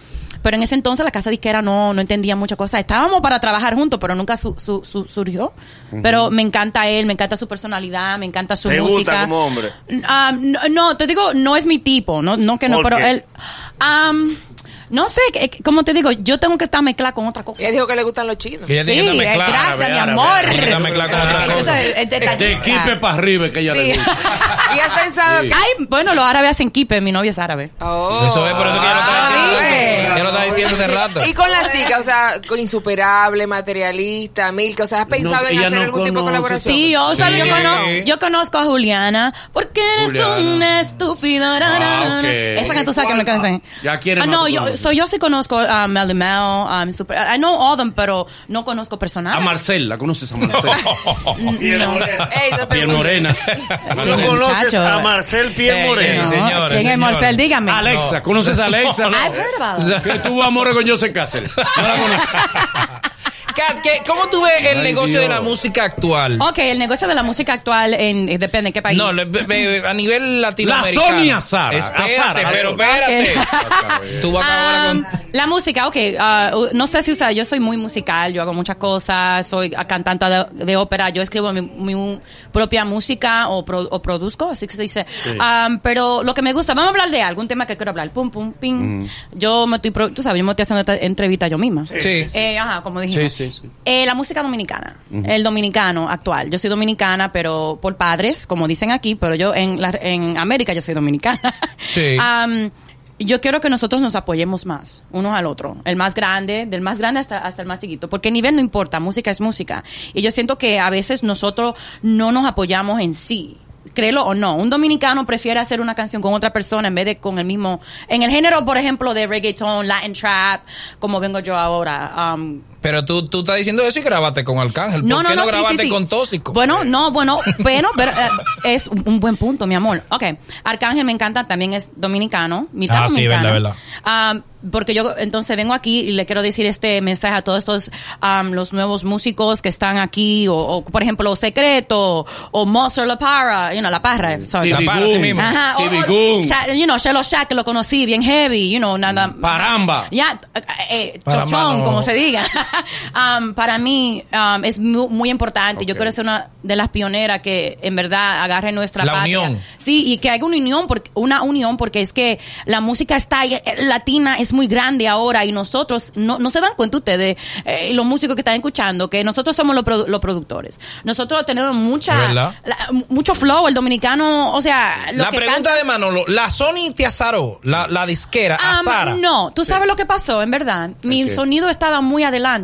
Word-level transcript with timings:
Pero 0.44 0.58
en 0.58 0.64
ese 0.64 0.76
entonces 0.76 1.04
la 1.04 1.10
casa 1.12 1.30
disquera 1.32 1.62
no, 1.64 1.94
no 1.94 2.02
entendía 2.02 2.36
muchas 2.36 2.58
cosas. 2.58 2.82
Estábamos 2.82 3.22
para 3.22 3.40
trabajar 3.40 3.74
juntos, 3.76 4.00
pero 4.00 4.14
nunca 4.14 4.38
su- 4.38 4.56
su- 4.60 4.84
su- 4.84 5.06
surgió. 5.08 5.54
Pero 6.04 6.30
me 6.30 6.42
encanta 6.44 6.88
él, 6.88 7.06
me 7.08 7.14
encanta 7.14 7.36
su 7.38 7.48
personalidad, 7.48 8.18
me 8.20 8.26
encanta 8.26 8.56
su 8.56 8.70
¿Te 8.70 8.80
música. 8.82 8.98
gusta 8.98 9.22
como 9.22 9.46
hombre? 9.46 9.72
Ah, 10.06 10.32
no, 10.40 10.60
no, 10.70 10.98
te 10.98 11.08
digo, 11.08 11.34
no 11.34 11.56
es 11.56 11.66
mi 11.66 11.80
tipo, 11.80 12.22
no, 12.22 12.36
no 12.36 12.60
que 12.60 12.68
no, 12.70 12.76
¿Por 12.78 12.86
pero 12.86 12.98
qué? 12.98 13.10
él, 13.10 13.24
am, 13.80 14.36
no 14.94 15.10
sé, 15.10 15.22
como 15.64 15.84
te 15.84 15.92
digo, 15.94 16.12
yo 16.12 16.40
tengo 16.40 16.56
que 16.58 16.66
estar 16.66 16.82
mezclada 16.84 17.14
con 17.14 17.28
otra 17.28 17.44
cosa. 17.44 17.62
Ella 17.64 17.72
dijo 17.72 17.88
que 17.88 17.96
le 17.96 18.04
gustan 18.04 18.28
los 18.28 18.38
chinos. 18.38 18.68
Que 18.68 18.74
ella 18.74 18.84
Sí, 18.86 18.92
tiene 18.92 19.08
que 19.12 19.16
eh, 19.24 19.26
mezclar. 19.26 19.50
gracias, 19.50 19.76
árabe, 19.82 19.92
mi 19.94 19.98
amor. 20.00 20.40
Tiene 20.42 20.66
que 20.68 20.94
con 20.94 21.22
otra 21.22 21.46
cosa. 21.48 21.74
De 21.74 22.52
equipe 22.54 22.96
para 22.98 23.14
arriba 23.16 23.50
que 23.50 23.60
ella 23.62 23.74
Sí. 23.74 23.80
le 23.80 23.96
gusta. 23.96 24.18
¿Y 24.76 24.80
has 24.80 24.94
pensado 24.94 25.42
Sí. 25.42 25.48
que... 25.48 25.54
Ay, 25.56 25.86
bueno, 25.90 26.14
los 26.14 26.24
árabes 26.24 26.52
hacen 26.52 26.70
kipe, 26.70 27.02
mi 27.02 27.12
novio 27.12 27.32
es 27.32 27.40
árabe. 27.40 27.72
Oh. 27.82 28.24
Eso 28.28 28.48
es 28.48 28.54
por 28.54 28.68
eso 28.68 28.80
que 28.80 28.86
ya 28.86 28.94
lo 28.94 29.00
está 29.00 29.28
Ah, 29.28 29.30
diciendo. 29.60 30.16
Ya 30.18 30.24
lo 30.24 30.30
está 30.30 30.44
diciendo 30.44 30.74
hace 30.76 30.88
rato. 30.88 31.26
Y 31.26 31.34
con 31.34 31.50
las 31.50 31.72
chicas, 31.72 32.00
o 32.00 32.04
sea, 32.04 32.30
insuperable, 32.58 33.48
materialista, 33.48 34.52
Milka, 34.52 34.84
o 34.84 34.88
sea, 34.88 35.02
¿has 35.02 35.08
pensado 35.08 35.44
No, 35.44 35.48
en 35.50 35.58
ella 35.58 35.68
hacer 35.68 35.80
no 35.80 35.86
algún 35.86 36.04
tipo 36.06 36.20
de 36.20 36.26
colaboración? 36.26 36.76
Sí, 36.76 36.92
yo. 36.92 37.16
¿sabes? 37.16 37.40
yo, 37.46 37.56
conozco, 37.56 37.88
yo 38.06 38.20
conozco 38.20 38.58
a 38.60 38.64
Juliana. 38.66 39.34
Porque 39.52 39.82
eres 39.96 40.06
Juliana. 40.08 40.38
un 40.38 40.64
estúpido. 40.64 41.46
Ah. 41.46 42.22
Esa 42.24 42.74
que 42.76 42.84
tú 42.84 42.94
sabes 42.94 43.10
que 43.10 43.16
me 43.16 43.26
cansé. 43.26 43.62
Ya 43.84 44.00
quiere 44.00 44.22
Ah, 44.22 44.26
no, 44.26 44.48
yo. 44.48 44.76
So, 44.84 44.92
yo 44.92 45.08
sí 45.08 45.18
conozco 45.18 45.58
a 45.58 45.88
Melly 45.88 46.14
Mel. 46.14 46.68
Um, 46.70 46.92
super, 46.92 47.18
I 47.18 47.38
know 47.38 47.56
all 47.56 47.78
them, 47.78 47.94
pero 47.94 48.28
no 48.48 48.64
conozco 48.64 49.00
personal. 49.00 49.34
A 49.34 49.40
Marcel, 49.40 49.90
¿la 49.90 49.98
conoces 49.98 50.32
a 50.32 50.38
Marcel? 50.38 50.70
Piel 51.60 51.88
morena. 51.88 52.30
Ey, 52.44 52.52
no 52.52 52.70
Piel 52.70 52.88
morena. 52.88 53.34
¿Tú 53.34 53.96
Marcel. 53.96 54.26
conoces 54.26 54.74
a 54.76 55.00
Marcel 55.00 55.52
Piel 55.52 55.88
Morena? 55.88 56.24
No, 56.26 56.32
ey, 56.32 56.40
señores, 56.40 56.80
¿Quién 56.80 56.92
es. 56.92 56.98
Marcel? 57.00 57.38
Dígame. 57.38 57.72
Alexa, 57.72 58.22
¿conoces 58.22 58.60
a 58.60 58.66
Alexa? 58.66 59.10
No. 59.10 59.18
I've 59.18 59.36
heard 59.36 59.56
about. 59.62 60.04
Que 60.04 60.20
tuvo 60.20 60.44
amores 60.44 60.76
con 60.76 60.88
Joseph 60.88 61.14
Castle. 61.14 61.44
No 61.78 61.88
la 61.88 61.96
conoces. 61.98 62.30
Kat, 63.56 63.82
¿qué- 63.82 64.02
¿cómo 64.08 64.28
tú 64.30 64.42
ves 64.42 64.72
el 64.72 64.80
Ay, 64.80 64.84
negocio 64.84 65.20
de 65.22 65.28
la 65.28 65.42
música 65.42 65.84
actual? 65.86 66.40
Ok, 66.42 66.58
el 66.60 66.80
negocio 66.80 67.08
de 67.08 67.16
la 67.16 67.24
música 67.24 67.54
actual 67.54 67.94
en, 67.94 68.30
eh, 68.30 68.38
depende 68.38 68.70
de 68.70 68.74
qué 68.74 68.82
país. 68.82 68.98
No, 68.98 69.12
le- 69.12 69.26
be- 69.26 69.44
be- 69.44 69.88
a 69.88 69.94
nivel 69.94 70.42
latinoamericano. 70.42 71.08
La 71.08 71.14
Sonia 71.18 71.42
Sara. 71.42 71.78
Espérate, 71.78 72.14
A 72.14 72.24
Sara. 72.24 72.50
pero 72.52 72.70
espérate. 72.72 73.34
Tú 74.22 74.32
vas 74.32 74.44
a 74.44 74.48
acabar 74.48 74.96
Um, 74.96 75.04
con... 75.04 75.24
La 75.34 75.48
música, 75.48 75.88
ok. 75.88 75.96
ah, 76.20 76.52
uh, 76.56 76.68
no 76.74 76.86
sé 76.88 77.02
si 77.02 77.12
o 77.12 77.16
sea, 77.16 77.32
yo 77.32 77.44
soy 77.44 77.60
muy 77.60 77.76
musical, 77.78 78.34
yo 78.34 78.42
hago 78.44 78.54
muchas 78.54 78.76
cosas, 78.76 79.48
soy 79.48 79.74
ah, 79.76 79.84
cantante 79.86 80.26
de, 80.26 80.46
de 80.52 80.76
ópera, 80.78 81.10
yo 81.10 81.22
escribo 81.24 81.52
mi, 81.52 81.62
mi 81.62 82.20
propia 82.52 82.86
música 82.86 83.50
o, 83.50 83.66
pro- 83.66 83.88
o 83.90 84.02
produzco, 84.02 84.50
así 84.52 84.68
que 84.68 84.76
se 84.76 84.82
dice. 84.84 85.06
Um, 85.28 85.80
pero 85.80 86.24
lo 86.24 86.34
que 86.36 86.42
me 86.44 86.54
gusta, 86.54 86.74
vamos 86.76 86.88
a 86.88 86.90
hablar 86.92 87.10
de 87.10 87.22
algún 87.24 87.48
tema 87.48 87.66
que 87.66 87.76
quiero 87.78 87.90
hablar. 87.92 88.10
Pum, 88.12 88.30
pum, 88.30 88.54
ping. 88.54 89.08
Yo 89.32 89.66
me 89.66 89.78
estoy, 89.78 89.92
pro- 89.92 90.12
tú 90.12 90.22
sabes, 90.22 90.38
yo 90.40 90.46
me 90.46 90.52
estoy 90.52 90.64
haciendo 90.64 90.82
esta 90.82 90.96
entrevista 90.98 91.48
yo 91.48 91.58
misma. 91.58 91.86
Sí. 91.88 92.28
Eh, 92.34 92.58
ajá, 92.60 92.82
como 92.84 93.00
dijimos. 93.02 93.34
Sí, 93.34 93.43
sí, 93.52 93.62
sí. 93.64 93.70
Eh, 93.86 94.06
la 94.06 94.16
música 94.16 94.44
dominicana, 94.44 94.98
el 95.12 95.44
dominicano 95.44 96.10
actual. 96.10 96.50
Yo 96.50 96.58
soy 96.58 96.70
dominicana, 96.70 97.32
pero 97.32 97.80
por 97.82 97.96
padres, 97.98 98.48
como 98.48 98.68
dicen 98.68 98.92
aquí, 98.92 99.16
pero 99.16 99.36
yo 99.36 99.54
en, 99.54 99.82
la, 99.82 99.90
en 100.02 100.38
América 100.38 100.74
yo 100.74 100.82
soy 100.82 100.94
dominicana. 100.94 101.56
Sí. 101.88 102.18
Am, 102.22 102.72
yo 103.20 103.42
quiero 103.42 103.62
que 103.62 103.70
nosotros 103.70 104.02
nos 104.02 104.16
apoyemos 104.16 104.66
más, 104.66 105.04
unos 105.12 105.34
al 105.34 105.46
otro. 105.46 105.78
El 105.86 105.96
más 105.96 106.14
grande, 106.14 106.66
del 106.66 106.82
más 106.82 106.98
grande 106.98 107.20
hasta, 107.20 107.40
hasta 107.40 107.62
el 107.62 107.68
más 107.68 107.80
chiquito. 107.80 108.10
Porque 108.10 108.30
el 108.30 108.34
nivel 108.34 108.56
no 108.56 108.62
importa, 108.62 109.00
música 109.00 109.32
es 109.32 109.40
música. 109.42 109.84
Y 110.14 110.22
yo 110.22 110.32
siento 110.32 110.58
que 110.58 110.80
a 110.80 110.90
veces 110.90 111.24
nosotros 111.24 111.76
no 112.02 112.32
nos 112.32 112.46
apoyamos 112.46 113.02
en 113.02 113.14
sí. 113.14 113.58
Créelo 113.94 114.24
o 114.24 114.34
no, 114.34 114.56
un 114.56 114.70
dominicano 114.70 115.26
prefiere 115.26 115.60
hacer 115.60 115.82
una 115.82 115.94
canción 115.94 116.22
con 116.22 116.34
otra 116.34 116.54
persona 116.54 116.88
en 116.88 116.96
vez 116.96 117.06
de 117.06 117.18
con 117.18 117.38
el 117.38 117.46
mismo. 117.46 117.82
En 118.08 118.24
el 118.24 118.32
género, 118.32 118.66
por 118.66 118.78
ejemplo, 118.78 119.14
de 119.14 119.28
reggaeton, 119.28 119.88
Latin 119.88 120.14
trap, 120.14 120.62
como 121.00 121.20
vengo 121.20 121.40
yo 121.40 121.56
ahora. 121.56 122.12
am, 122.16 122.62
Pero 122.84 123.06
tú, 123.06 123.28
tú 123.30 123.40
estás 123.40 123.56
diciendo 123.56 123.82
eso 123.82 123.98
y 124.00 124.02
grabaste 124.02 124.44
con 124.44 124.60
Arcángel. 124.60 125.02
¿Por 125.02 125.10
no, 125.10 125.18
qué 125.20 125.24
no, 125.24 125.30
no, 125.30 125.36
no, 125.38 125.44
sí, 125.46 125.52
grabaste 125.52 125.78
sí, 125.78 125.84
sí. 125.84 125.90
con 125.90 126.08
Tóxico? 126.08 126.52
Bueno, 126.52 126.84
no, 126.84 127.12
bueno, 127.12 127.40
pero, 127.64 127.90
pero, 127.96 128.12
eh, 128.12 128.30
es 128.66 128.88
un 128.88 129.22
buen 129.22 129.38
punto, 129.38 129.66
mi 129.66 129.74
amor. 129.74 130.04
Ok, 130.10 130.24
Arcángel 130.66 131.06
me 131.06 131.14
encanta, 131.14 131.48
también 131.48 131.74
es 131.74 131.90
dominicano, 131.96 132.68
mitad 132.74 133.06
Ah, 133.06 133.08
sí, 133.08 133.26
verdad, 133.26 133.52
verdad. 133.54 133.76
Ah, 134.04 134.36
porque 134.72 134.94
yo 134.94 135.14
entonces 135.18 135.58
vengo 135.58 135.74
aquí 135.74 136.02
y 136.02 136.12
le 136.12 136.26
quiero 136.26 136.42
decir 136.42 136.66
este 136.66 137.02
mensaje 137.02 137.36
a 137.36 137.42
todos 137.42 137.60
estos 137.60 137.92
am, 138.22 138.52
los 138.54 138.72
nuevos 138.72 139.04
músicos 139.04 139.62
que 139.62 139.68
están 139.70 139.98
aquí 139.98 140.48
o, 140.48 140.56
o, 140.56 140.86
por 140.86 141.04
ejemplo 141.04 141.36
Secreto 141.36 142.26
o 142.52 142.66
Monster 142.66 143.06
La 143.06 143.18
Parra, 143.18 143.74
you 143.74 143.80
know, 143.80 143.92
La 143.92 144.02
Parra, 144.02 144.40
sorry. 144.46 144.70
La 144.70 144.78
TV 144.78 144.86
para, 144.86 145.06
sí 145.06 145.20
mismo. 145.20 145.42
Ajá, 145.42 145.76
o-. 145.80 146.44
Sha- 146.44 146.74
you 146.74 146.86
know, 146.86 146.98
Shelo 146.98 147.24
Shack, 147.24 147.50
que 147.50 147.56
lo 147.56 147.64
conocí, 147.64 148.06
bien 148.06 148.22
heavy, 148.24 148.72
you 148.72 148.80
know, 148.80 148.98
nada. 148.98 149.34
Paramba. 149.40 150.08
Ya, 150.12 150.40
eh, 150.56 150.62
eh, 150.92 151.20
Paramba 151.24 151.46
chochón, 151.46 151.80
no. 151.80 151.84
como 151.84 152.02
se 152.02 152.14
diga. 152.14 152.46
Um, 153.14 153.54
para 153.54 153.78
mí 153.78 154.24
um, 154.34 154.64
es 154.66 154.80
mu- 154.80 155.08
muy, 155.10 155.30
importante. 155.30 155.86
Yo 155.86 155.94
Ok. 155.94 155.98
quiero 155.98 156.12
ser 156.12 156.24
una 156.26 156.50
de 156.64 156.76
las 156.76 156.90
pioneras 156.90 157.42
que 157.42 157.78
en 157.82 157.96
verdad 157.96 158.44
agarre 158.44 158.72
nuestra 158.72 159.06
La 159.06 159.14
patria. 159.14 159.40
unión. 159.42 159.62
Sí, 159.78 160.12
y 160.12 160.18
que 160.18 160.30
haga 160.30 160.46
una 160.46 160.58
unión, 160.58 160.88
porque, 160.88 161.12
una 161.14 161.42
unión, 161.44 161.78
porque 161.78 162.02
es 162.02 162.12
que 162.14 162.40
la 162.66 162.80
música 162.82 163.16
está 163.16 163.46
eh, 163.46 163.62
latina 163.84 164.38
es 164.40 164.52
muy 164.54 164.68
grande 164.68 165.08
ahora 165.08 165.46
y 165.46 165.52
nosotros 165.52 166.12
no, 166.16 166.40
no 166.40 166.50
se 166.50 166.60
dan 166.62 166.72
cuenta 166.76 166.98
ustedes, 166.98 167.38
eh, 167.66 167.94
los 167.94 168.06
músicos 168.06 168.36
que 168.36 168.42
están 168.42 168.56
escuchando, 168.56 169.10
que 169.10 169.24
nosotros 169.24 169.56
somos 169.56 169.76
los, 169.76 169.84
produ- 169.86 170.08
los 170.08 170.20
productores. 170.22 170.80
Nosotros 171.04 171.46
tenemos 171.46 171.76
mucha, 171.76 172.34
la- 172.34 172.56
mucho 173.10 173.36
flow, 173.36 173.68
el 173.68 173.74
dominicano, 173.74 174.54
o 174.54 174.62
sea, 174.62 175.12
lo 175.14 175.24
La 175.26 175.30
que 175.30 175.38
pregunta 175.38 175.70
canta- 175.70 175.76
de 175.76 175.84
Manolo, 175.84 176.26
la 176.28 176.50
Sony 176.50 176.94
te 176.96 177.06
azaró, 177.06 177.60
la, 177.64 177.88
la 177.88 178.06
disquera, 178.06 178.58
Ah, 178.62 178.80
azara. 178.80 179.16
no, 179.16 179.52
tú 179.52 179.64
sabes 179.64 179.88
lo 179.88 179.96
que 179.96 180.06
pasó, 180.06 180.42
en 180.42 180.52
verdad. 180.52 180.92
Mi 181.04 181.30
sonido 181.30 181.70
estaba 181.70 182.02
muy 182.02 182.24
adelante. 182.24 182.63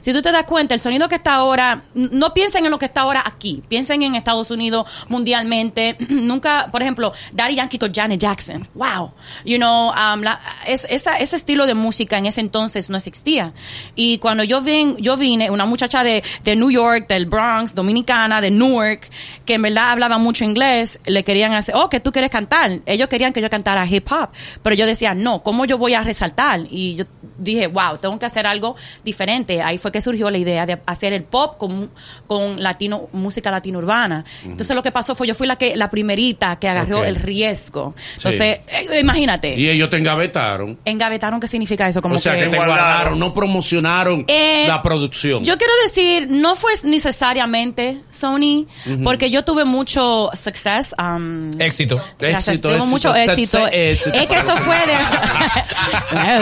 Si 0.00 0.12
tú 0.12 0.22
te 0.22 0.32
das 0.32 0.44
cuenta, 0.44 0.74
el 0.74 0.80
sonido 0.80 1.08
que 1.08 1.16
está 1.16 1.34
ahora, 1.34 1.82
no 1.94 2.32
piensen 2.34 2.64
en 2.64 2.70
lo 2.70 2.78
que 2.78 2.86
está 2.86 3.02
ahora 3.02 3.22
aquí, 3.24 3.62
piensen 3.68 4.02
en 4.02 4.14
Estados 4.14 4.50
Unidos 4.50 4.86
mundialmente. 5.08 5.96
Nunca, 6.08 6.68
por 6.70 6.82
ejemplo, 6.82 7.12
Daddy 7.32 7.56
Yankee 7.56 7.78
con 7.78 7.92
Janet 7.92 8.20
Jackson. 8.20 8.68
Wow. 8.74 9.12
You 9.44 9.56
know, 9.58 9.90
um, 9.90 10.22
es- 10.66 10.86
ese 10.90 11.36
estilo 11.36 11.66
de 11.66 11.74
música 11.74 12.18
en 12.18 12.26
ese 12.26 12.40
entonces 12.40 12.90
no 12.90 12.96
existía. 12.96 13.52
Y 13.94 14.18
cuando 14.18 14.44
yo, 14.44 14.60
yo 14.98 15.16
vine, 15.16 15.50
una 15.50 15.66
muchacha 15.66 16.02
de, 16.04 16.22
de 16.44 16.56
New 16.56 16.70
York, 16.70 17.06
del 17.08 17.26
Bronx, 17.26 17.74
dominicana, 17.74 18.40
de 18.40 18.50
Newark, 18.50 19.08
que 19.44 19.54
en 19.54 19.62
verdad 19.62 19.90
hablaba 19.90 20.18
mucho 20.18 20.44
inglés, 20.44 21.00
le 21.06 21.24
querían 21.24 21.52
hacer, 21.52 21.74
oh, 21.76 21.88
que 21.88 22.00
tú 22.00 22.12
quieres 22.12 22.30
cantar. 22.30 22.80
Ellos 22.86 23.08
querían 23.08 23.32
que 23.32 23.40
yo 23.40 23.50
cantara 23.50 23.86
hip 23.86 24.10
hop. 24.10 24.30
Pero 24.62 24.74
yo 24.76 24.86
decía, 24.86 25.14
no, 25.14 25.42
¿cómo 25.42 25.64
yo 25.64 25.78
voy 25.78 25.94
a 25.94 26.02
resaltar? 26.02 26.60
Y 26.70 26.96
yo 26.96 27.04
dije, 27.38 27.66
wow, 27.66 27.96
tengo 28.00 28.18
que 28.18 28.26
hacer 28.26 28.46
algo 28.46 28.76
diferente. 29.04 29.39
Ahí 29.62 29.78
fue 29.78 29.90
que 29.92 30.00
surgió 30.00 30.30
la 30.30 30.38
idea 30.38 30.66
de 30.66 30.78
hacer 30.86 31.12
el 31.12 31.24
pop 31.24 31.56
con, 31.58 31.90
con 32.26 32.62
latino, 32.62 33.08
música 33.12 33.50
latino 33.50 33.78
urbana. 33.78 34.24
Entonces 34.44 34.74
lo 34.76 34.82
que 34.82 34.92
pasó 34.92 35.14
fue, 35.14 35.26
yo 35.26 35.34
fui 35.34 35.46
la 35.46 35.56
que 35.56 35.74
la 35.76 35.88
primerita 35.90 36.56
que 36.56 36.68
agarró 36.68 37.04
el 37.04 37.16
riesgo. 37.16 37.94
Entonces, 38.16 38.60
eh, 38.68 39.00
imagínate, 39.00 39.54
Y 39.58 39.68
ellos 39.68 39.90
te 39.90 39.96
engavetaron. 39.96 40.78
engavetaron, 40.84 41.40
¿qué 41.40 41.46
significa 41.46 41.88
eso? 41.88 42.00
Como 42.02 42.16
o 42.16 42.18
sea, 42.18 42.34
que, 42.34 42.46
te 42.46 42.56
Guardaron. 42.56 42.76
guardaron, 42.76 43.18
no 43.18 43.34
promocionaron 43.34 44.24
Eh, 44.28 44.64
la 44.68 44.82
producción. 44.82 45.42
Yo 45.44 45.56
quiero 45.58 45.72
decir, 45.84 46.28
no 46.30 46.54
fue 46.54 46.72
necesariamente 46.84 48.00
Sony, 48.10 48.66
porque 49.04 49.30
yo 49.30 49.44
tuve 49.44 49.64
mucho 49.64 50.30
success. 50.34 50.94
um, 50.98 51.52
Éxito. 51.60 52.00
Gracias, 52.18 52.48
Éxito, 52.48 52.70
mucho 52.86 53.14
éxito. 53.14 53.66
Es 53.68 54.04
que 54.04 54.34
eso 54.34 54.56
fue 54.58 54.76
de. 54.86 54.98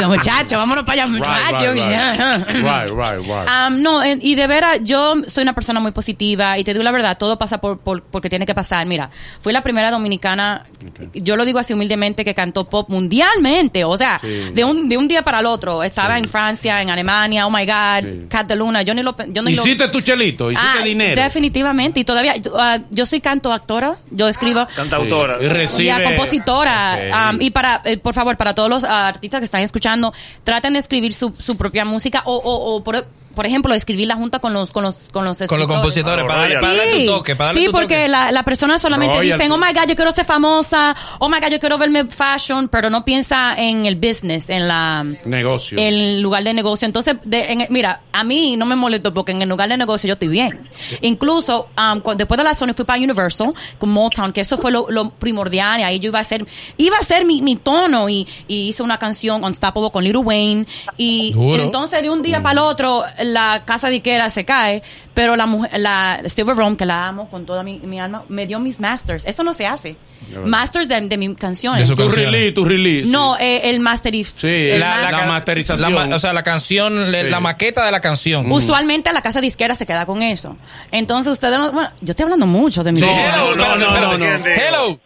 Muchachos, 0.06 0.58
vámonos 0.58 0.84
para 0.84 1.02
allá, 1.02 1.12
Right, 1.12 1.18
muchachos. 1.18 1.74
right, 1.74 2.50
right. 2.54 2.62
Right, 2.62 2.87
right, 2.94 3.18
right. 3.20 3.48
Um, 3.68 3.82
no, 3.82 4.04
y 4.04 4.34
de 4.34 4.46
veras, 4.46 4.78
yo 4.82 5.14
soy 5.26 5.42
una 5.42 5.54
persona 5.54 5.80
muy 5.80 5.92
positiva 5.92 6.58
y 6.58 6.64
te 6.64 6.72
digo 6.72 6.82
la 6.82 6.90
verdad, 6.92 7.16
todo 7.18 7.38
pasa 7.38 7.58
por, 7.58 7.78
por- 7.78 8.02
porque 8.02 8.28
tiene 8.28 8.46
que 8.46 8.54
pasar. 8.54 8.86
Mira, 8.86 9.10
fui 9.40 9.52
la 9.52 9.62
primera 9.62 9.90
dominicana, 9.90 10.66
yo 11.14 11.36
lo 11.36 11.44
digo 11.44 11.58
así 11.58 11.72
humildemente, 11.74 12.24
que 12.24 12.34
cantó 12.34 12.68
pop 12.68 12.88
mundialmente, 12.88 13.84
o 13.84 13.96
sea, 13.96 14.18
Sí. 14.20 14.50
de, 14.52 14.64
un, 14.64 14.88
de 14.88 14.96
un 14.96 15.08
día 15.08 15.22
para 15.22 15.40
el 15.40 15.46
otro. 15.46 15.82
Estaba 15.82 16.18
en 16.18 16.26
Francia, 16.28 16.80
en 16.82 16.90
Alemania, 16.90 17.46
oh 17.46 17.50
my 17.50 17.64
God, 17.66 18.08
Sí. 18.08 18.26
Cat 18.28 18.46
de 18.48 18.56
Luna, 18.56 18.82
yo 18.82 18.94
ni 18.94 19.02
lo... 19.02 19.16
Yo 19.28 19.42
ni 19.42 19.54
lo- 19.54 19.62
Hiciste 19.62 19.88
tu 19.88 20.00
chelito, 20.00 20.50
hiciste 20.50 20.78
Ah, 20.80 20.84
dinero. 20.84 21.20
Definitivamente, 21.22 22.00
y 22.00 22.04
todavía, 22.04 22.34
uh, 22.36 22.82
yo 22.90 23.06
soy 23.06 23.20
canto 23.20 23.52
actora, 23.52 23.98
yo 24.10 24.28
escribo... 24.28 24.66
Cantautora. 24.74 25.38
Sí. 25.40 25.44
Y 25.44 25.48
recibe- 25.48 25.84
Y 25.84 25.90
a 25.90 26.04
compositora. 26.04 26.98
Ok. 26.98 27.34
um, 27.34 27.42
y 27.42 27.50
para, 27.50 27.82
eh, 27.84 27.98
por 27.98 28.14
favor, 28.14 28.36
para 28.36 28.54
todos 28.54 28.68
los 28.70 28.84
ah, 28.84 29.08
artistas 29.08 29.40
que 29.40 29.44
están 29.44 29.62
escuchando, 29.62 30.12
traten 30.44 30.72
de 30.72 30.78
escribir 30.78 31.12
su, 31.12 31.32
su 31.34 31.56
propia 31.56 31.84
música 31.84 32.22
o, 32.24 32.34
o, 32.36 32.74
o 32.76 32.77
por, 32.82 33.06
por 33.38 33.46
ejemplo, 33.46 33.72
escribirla 33.72 34.16
junta 34.16 34.40
con 34.40 34.52
los, 34.52 34.72
con 34.72 34.82
los, 34.82 34.96
con 35.12 35.24
los 35.24 35.38
Con 35.46 35.60
los 35.60 35.68
compositores, 35.68 36.26
para 36.26 36.40
darle, 36.40 36.56
Sí. 36.56 36.60
para 36.60 36.74
darle 36.76 37.04
tu 37.04 37.06
toque, 37.12 37.36
para 37.36 37.46
darle 37.46 37.60
sí, 37.60 37.66
tu 37.66 37.72
porque 37.72 37.94
toque. 37.94 38.08
la, 38.08 38.32
la 38.32 38.42
persona 38.42 38.78
solamente 38.78 39.20
dicen, 39.20 39.52
oh 39.52 39.56
my 39.58 39.72
God, 39.72 39.86
yo 39.88 39.94
quiero 39.94 40.10
ser 40.10 40.24
famosa, 40.24 40.96
oh 41.20 41.28
my 41.28 41.38
God, 41.38 41.50
yo 41.52 41.60
quiero 41.60 41.78
verme 41.78 42.04
fashion, 42.06 42.66
pero 42.66 42.90
no 42.90 43.04
piensa 43.04 43.54
en 43.56 43.86
el 43.86 43.94
business, 43.94 44.50
en 44.50 44.66
la 44.66 45.04
Negocio. 45.24 45.78
el 45.78 46.20
lugar 46.20 46.42
de 46.42 46.52
negocio. 46.52 46.86
Entonces, 46.86 47.14
de- 47.22 47.52
en- 47.52 47.66
mira, 47.70 48.00
a 48.12 48.24
mí 48.24 48.56
no 48.56 48.66
me 48.66 48.74
molesto 48.74 49.14
porque 49.14 49.30
en 49.30 49.40
el 49.42 49.48
lugar 49.48 49.68
de 49.68 49.76
negocio 49.76 50.08
yo 50.08 50.14
estoy 50.14 50.26
bien. 50.28 50.68
Incluso, 51.00 51.68
um, 51.78 52.00
cu- 52.00 52.16
después 52.16 52.38
de 52.38 52.42
la 52.42 52.54
Sony 52.54 52.72
fui 52.74 52.84
para 52.84 52.98
Universal 52.98 53.54
con 53.78 53.90
Motown, 53.90 54.32
que 54.32 54.40
eso 54.40 54.58
fue 54.58 54.72
lo, 54.72 54.86
lo 54.90 55.10
primordial, 55.10 55.78
y 55.78 55.82
ahí 55.84 56.00
yo 56.00 56.08
iba 56.08 56.18
a 56.18 56.24
ser, 56.24 56.44
iba 56.76 56.96
a 56.98 57.02
ser 57.04 57.24
mi, 57.24 57.40
mi 57.42 57.54
tono, 57.54 58.08
y, 58.08 58.26
y 58.48 58.68
hice 58.68 58.82
una 58.82 58.98
canción 58.98 59.44
Unstoppable 59.44 59.90
con 59.92 60.02
Little 60.02 60.22
Wayne, 60.22 60.66
y 60.96 61.34
entonces 61.54 62.02
de 62.02 62.10
un 62.10 62.22
día 62.22 62.42
para 62.42 62.52
el 62.54 62.58
otro, 62.58 63.04
la 63.32 63.62
casa 63.64 63.88
disquera 63.88 64.30
se 64.30 64.44
cae, 64.44 64.82
pero 65.14 65.36
la 65.36 65.46
mujer, 65.46 65.78
la 65.80 66.20
Silver 66.26 66.56
Rome, 66.56 66.76
que 66.76 66.86
la 66.86 67.08
amo 67.08 67.28
con 67.30 67.46
toda 67.46 67.62
mi, 67.62 67.78
mi 67.78 67.98
alma, 68.00 68.24
me 68.28 68.46
dio 68.46 68.58
mis 68.60 68.80
masters. 68.80 69.24
Eso 69.26 69.42
no 69.44 69.52
se 69.52 69.66
hace. 69.66 69.96
Masters 70.44 70.88
de, 70.88 71.00
de 71.02 71.16
mis 71.16 71.36
canciones. 71.36 71.88
De 71.88 71.94
tu 71.96 72.08
release, 72.08 72.52
tu 72.52 72.64
release. 72.64 73.06
No, 73.08 73.38
eh, 73.38 73.70
el 73.70 73.80
masteriz. 73.80 74.34
Sí, 74.36 74.48
el 74.48 74.80
la- 74.80 75.24
masterización. 75.28 75.94
la 76.08 76.16
o 76.16 76.18
sea, 76.18 76.32
la 76.32 76.42
canción, 76.42 77.12
Sí. 77.12 77.22
la 77.30 77.40
maqueta 77.40 77.84
de 77.86 77.92
la 77.92 78.00
canción. 78.00 78.50
Usualmente 78.50 79.12
la 79.12 79.22
casa 79.22 79.40
disquera 79.40 79.74
se 79.74 79.86
queda 79.86 80.04
con 80.06 80.22
eso. 80.22 80.56
Entonces 80.90 81.32
ustedes 81.32 81.58
no, 81.58 81.72
bueno, 81.72 81.90
yo 82.00 82.10
estoy 82.10 82.24
hablando 82.24 82.46
mucho 82.46 82.82
de 82.84 82.92
mi 82.92 82.98
Sí, 83.00 83.06
No, 83.06 83.12
hello, 83.52 83.56
no, 83.56 83.76
no, 83.76 84.18
no. 84.18 84.24
Hello. 84.26 85.00